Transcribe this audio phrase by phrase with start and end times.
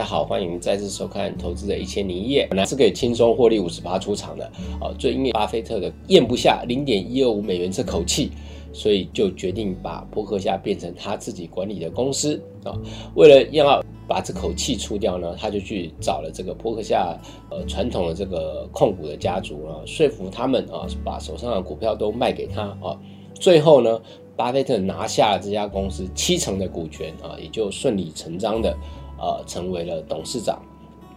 [0.00, 2.46] 大家好，欢迎再次收看《投资的一千零一夜》。
[2.48, 4.46] 本来是可以轻松获利五十八出场的，
[4.80, 8.30] 啊，最因为巴菲特的咽不下零点一二五美元这口气，
[8.72, 12.72] 所以就决定把波克夏变成他自己管理的公司啊。
[13.14, 17.14] 为了要把这口气出掉呢，他就去找了这个波克夏
[17.50, 22.98] 呃传统的这个控股的家族啊，说服他们啊，把手上的股票都卖给他啊。
[23.34, 24.00] 最后呢。
[24.36, 28.74] 巴菲特拿下了这家公司七成的股权啊，也就顺理成章的，
[29.20, 30.60] 呃，成为了董事长。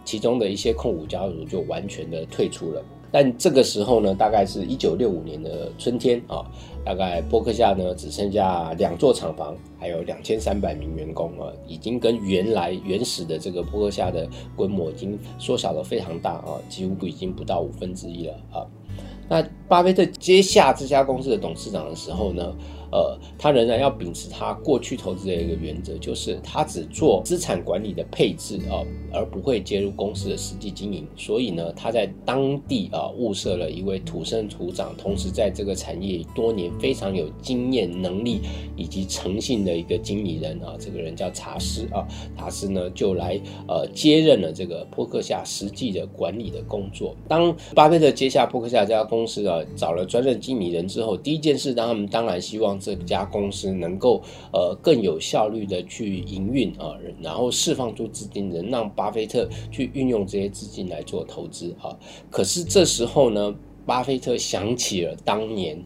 [0.04, 2.82] 其中的一些控股家族就完全的退出了。
[3.10, 6.44] 但这个时候呢，大概是一九六五年的春天啊，
[6.84, 18.66] 大概波克夏呢只剩下两座厂房，还有两千三百名员工啊，已经跟原来原始的这个波克夏的规模已经缩小了非常大啊，几乎已经不到五分之一了啊。
[19.26, 22.54] 那巴菲特接下这家公司的董事长的时候呢？
[22.94, 31.04] 呃，他仍然要秉持他过去投资的一个原则，就是他只做资产管理的配置啊，而不会介入公司的实际经营。
[31.16, 38.42] 所以呢，他在当地啊物色了一位土生土长，同时在这个产业多年非常有经验、能力
[38.76, 42.06] 以及诚信的一个经理人啊，这个人叫查斯啊，
[42.38, 47.16] 查斯呢就来呃接任了这个波克夏实际的管理的工作。
[47.26, 52.78] 当巴菲特接下波克夏这家公司啊，找了专任经理人之后，第一件事，他们当然希望。
[52.84, 61.96] 这家公司能够呃更有效率的去营运啊，然后释放出资金，能让巴菲特去运用这些资金来做投资啊。
[62.30, 63.54] 可是这时候呢，
[63.86, 65.82] 巴菲特想起了当年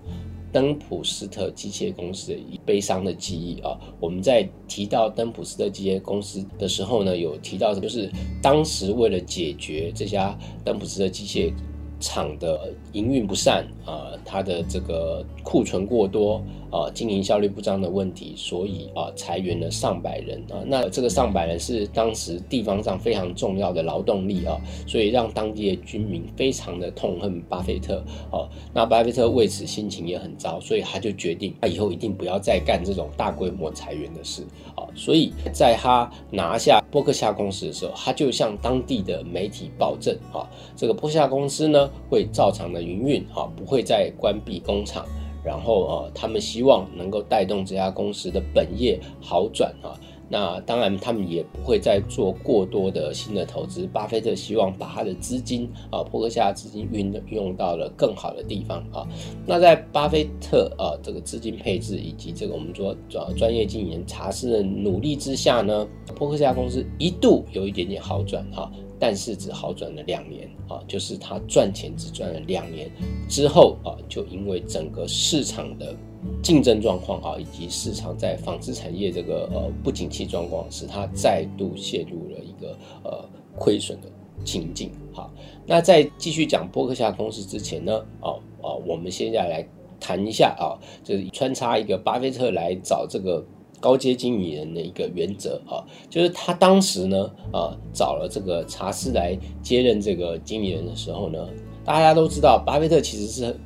[0.52, 3.78] 登普斯特机械公司的悲伤的记忆啊。
[4.00, 8.10] 我们在提到登普斯特机械公司的时候呢，有提到就是
[8.42, 11.52] 当时为了解决这家登普斯特机械。
[12.00, 20.62] 厂的营运不善啊，它的这个库存过多啊，经营效率不彰的问题，所以啊裁员了上百人啊。
[20.66, 24.56] 那这个上百人是当时地方上非常重要的劳动力啊，
[24.86, 28.48] 所以让当地的居民非常的痛恨巴菲特哦。
[28.72, 34.42] 那巴菲特为此心情也很糟，所以他就决定他以后一定不要再干这种大规模裁员的事
[34.76, 34.86] 啊。
[34.94, 40.46] 所以在他拿下波克夏公司的时候，他就向当地的媒体保证啊，
[40.76, 41.87] 这个波克夏公司呢。
[42.08, 45.06] 会照常的营运哈，不会再关闭工厂。
[45.44, 49.94] 然后呃，他们希望能够带动这家公司的本业好转啊。
[50.28, 53.86] 那当然，他们也不会再做过多的新的投资。
[53.86, 59.06] 巴菲特希望把他的资金啊，波克夏资金运用到了更好的地方啊。
[59.46, 68.70] 那在巴菲特啊这个资金配置以及这个我们说专专业经理人查斯的努力之下呢，波克夏公司一度有一点点好转哈。
[69.00, 72.90] 但是只好转了两年啊，就是他赚钱只赚了两年
[73.28, 75.94] 之后啊，就因为整个市场的
[76.42, 83.24] 竞争状况啊，以及市场在纺织产业这个呃不景气状况，使他再度陷入了一个呃
[83.56, 84.08] 亏损的
[84.44, 84.90] 情境。
[85.12, 85.30] 好，
[85.66, 89.68] 那在继续讲波克夏公司之前呢，哦哦，我们现在来
[90.00, 93.44] 谈一下啊，就是穿插一个巴菲特来找这个。
[93.80, 95.78] 高阶经理人的一个原则啊，
[96.10, 101.48] 就是他当时呢，啊，找了这个查斯来接任这个经理人的时候呢，
[101.84, 103.56] 大家都知道，巴菲特其实是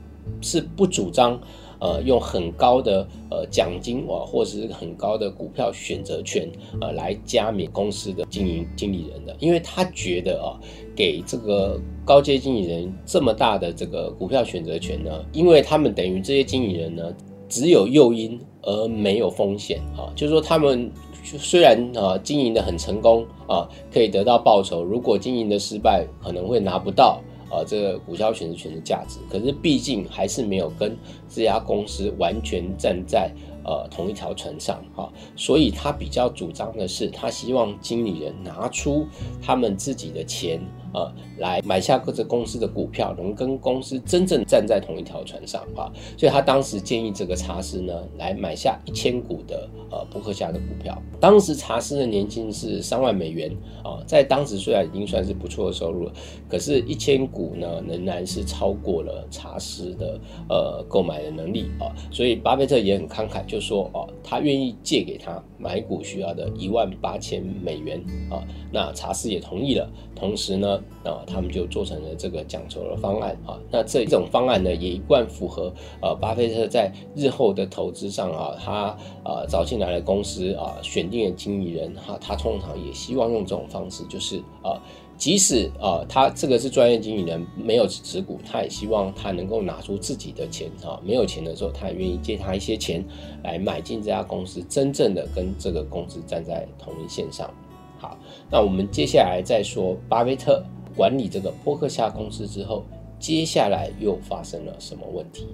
[0.42, 1.40] 是不主张，
[1.82, 6.48] 呃，用很高的呃奖金啊，或者是很高的股票选择权
[6.81, 10.54] 呃来加冕公司的经营经理人的，因为他觉得啊，
[10.94, 17.12] 给这个高阶经理人这么大的这个股票选择权呢，因为他们等于这些经理人呢。
[17.48, 20.91] 只有诱因而没有风险啊，就是说他们
[21.22, 27.20] 虽然啊经营的很成功啊，可以得到报酬，如果经营的失败，可能会拿不到
[27.52, 30.96] 呃这个股票选择权的价值，可是毕竟还是没有跟
[31.28, 33.30] 这家公司完全站在
[33.64, 39.06] 呃同一条船上哈，所以他比较主张的是，他希望经理人拿出
[39.42, 40.58] 他们自己的钱。
[40.94, 51.00] 呃，来买下各自公司的股票，能跟公司真正站在同一条船上啊，所以他当时建议这个查斯呢，来买下一千股的呃伯克夏的股票。
[51.18, 53.50] 当时查斯的年薪是三万美元
[53.82, 56.12] 啊，在当时虽然已经算是不错的收入了，
[56.48, 67.98] 可是一千股呢，仍然是超过了查斯的呃购买的能力啊，所以巴菲特也很慷慨，就说哦，他愿意借给他买股需要的一万八千美元
[68.30, 70.81] 啊，那查斯也同意了，同时呢。
[71.05, 73.58] 啊，他们就做成了这个奖酬的方案啊。
[73.70, 84.81] 那这种方案呢，也一贯符合呃巴菲特在日后的投资上啊，他呃找进来的公司啊，选定的经理人哈，他通常也希望用这种方式，就是啊，
[85.17, 93.05] 即使呃他这个是专业经理人没有持股，他也希望他能够拿出自己的钱啊，没有钱的时候，他也愿意借他一些钱
[93.43, 97.49] 来买进这家公司，真正的跟这个公司站在同一线上。
[98.02, 98.19] 好，
[98.50, 100.60] 那我们接下来再说巴菲特
[100.96, 102.82] 管理这个波克夏公司之后，
[103.16, 105.46] 接下来又发生了什么问题？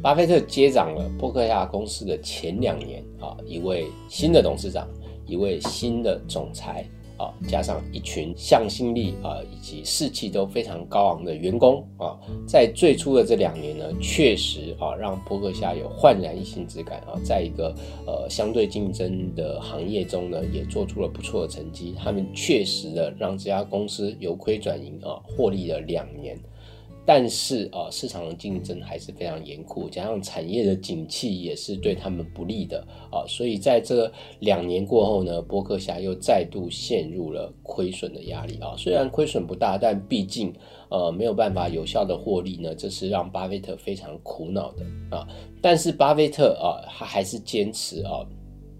[0.00, 4.86] 巴菲特接掌了波克夏公司的前两年啊，一位新的董事长，
[5.26, 6.88] 一位新的总裁。
[7.18, 12.16] 啊，加上一群向心力啊，以及士气都非常高昂的员工啊，
[12.46, 17.74] 在最初的这两年呢，确实啊，让伯克夏有焕然一新之感啊，在一个
[18.06, 21.94] 呃相对竞争的行业中呢，也做出了不错的成绩。
[21.98, 26.38] 他们确实的让这家公司由亏转盈啊，获利了两年。
[27.10, 38.74] 但是啊，市场的竞争还是非常严酷，加上产业的景气也是对他们不利的啊，所以在这两年过后呢，波克夏又再度陷入了亏损的压力啊。
[38.76, 40.52] 虽然亏损不大，但毕竟
[40.90, 45.26] 呃没有办法有效的获利呢，这是让巴菲特非常苦恼的啊。
[45.62, 48.20] 但是巴菲特啊，他还是坚持啊，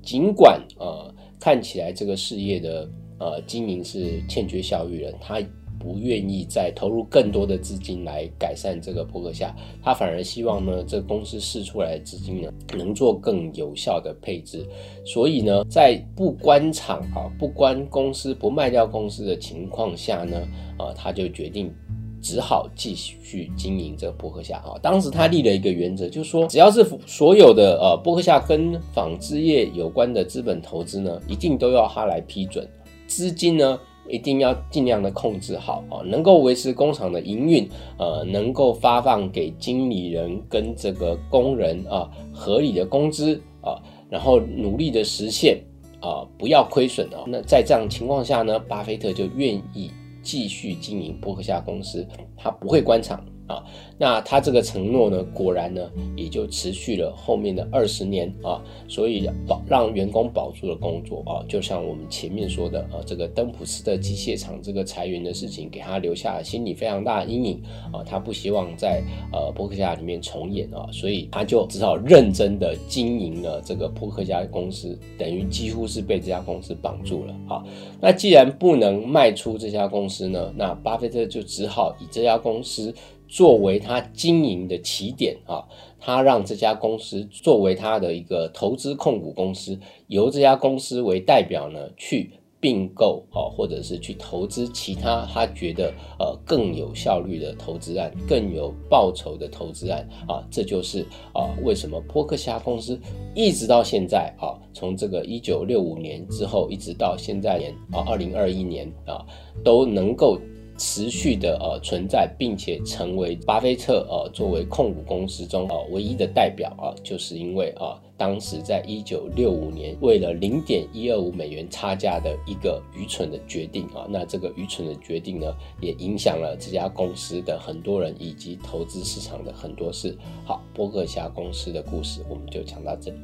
[0.03, 1.11] 尽管呃
[1.41, 2.87] 看起来这个事业的
[3.19, 5.43] 呃经营是欠缺效率了，他。
[5.79, 14.67] 不愿意再投入更多的资金来改善这个波克夏，他反而希望呢，这公司释出来的资金呢，能做更有效的配置。
[15.05, 20.37] 所以呢，在不关厂啊、不关公司、不卖掉公司的情况下呢，
[20.79, 21.73] 啊，他就决定
[22.21, 24.75] 只好继续经营这个波克夏啊。
[24.83, 32.69] 当时他立了一个原则，就是说，只要是所有的呃波克夏跟纺织业有关的资本投资呢，一定都要他来批准
[33.07, 33.79] 资金呢。
[34.09, 37.69] 一定要尽量的控制好啊，能够维持工厂的营运，
[37.99, 43.77] 呃，能够发放给经理人跟这个工人啊合理的工资啊，
[44.09, 45.61] 然后努力的实现
[46.01, 47.25] 啊，不要亏损啊。
[47.27, 49.91] 那在这样情况下呢，巴菲特就愿意
[50.23, 52.07] 继续经营伯克夏公司，
[52.37, 53.25] 他不会关厂。
[53.49, 53.65] 啊，
[53.99, 67.63] 那他这个承诺呢，果然呢，也就持续了后面的二十年啊，所以保让员工保住了工作啊，就像我们前面说的啊，这个登普斯特机械厂这个裁员的事情，给他留下了心理非常大的阴影
[67.93, 69.03] 啊，他不希望在
[69.33, 77.65] 呃波克夏里面重演啊，所以他就只好认真的经营了这个伯克夏公司，等于几乎是被这家公司绑住了啊。
[78.01, 82.95] 那既然不能卖出这家公司呢，那巴菲特就只好以这家公司。
[83.29, 85.63] 作为他经营的起点啊，
[86.01, 101.03] 他让这家公司作为他的一个投资控股公司，由这家公司为代表呢，去并购啊，或者是去投资其他他觉得呃更有效率的投资案，更有报酬的投资案啊，这就是
[101.35, 102.99] 啊为什么波克夏公司
[103.35, 109.25] 一直到现在啊，从这个一九六五年之后一直到现在年啊二零二一年啊
[109.63, 110.41] 都能够。
[110.79, 130.17] 持续的呃存在，并且成为巴菲特呃作为控股公司中呃唯一的代表啊，就是因为啊当时在一九六五年为了零点一二五美元差价的一个愚蠢的决定啊，那这个愚蠢的决定呢，也影响了这家公司的很多人以及投资市场的很多事。
[130.45, 133.19] 好，波克夏公司的故事我们就讲到这里。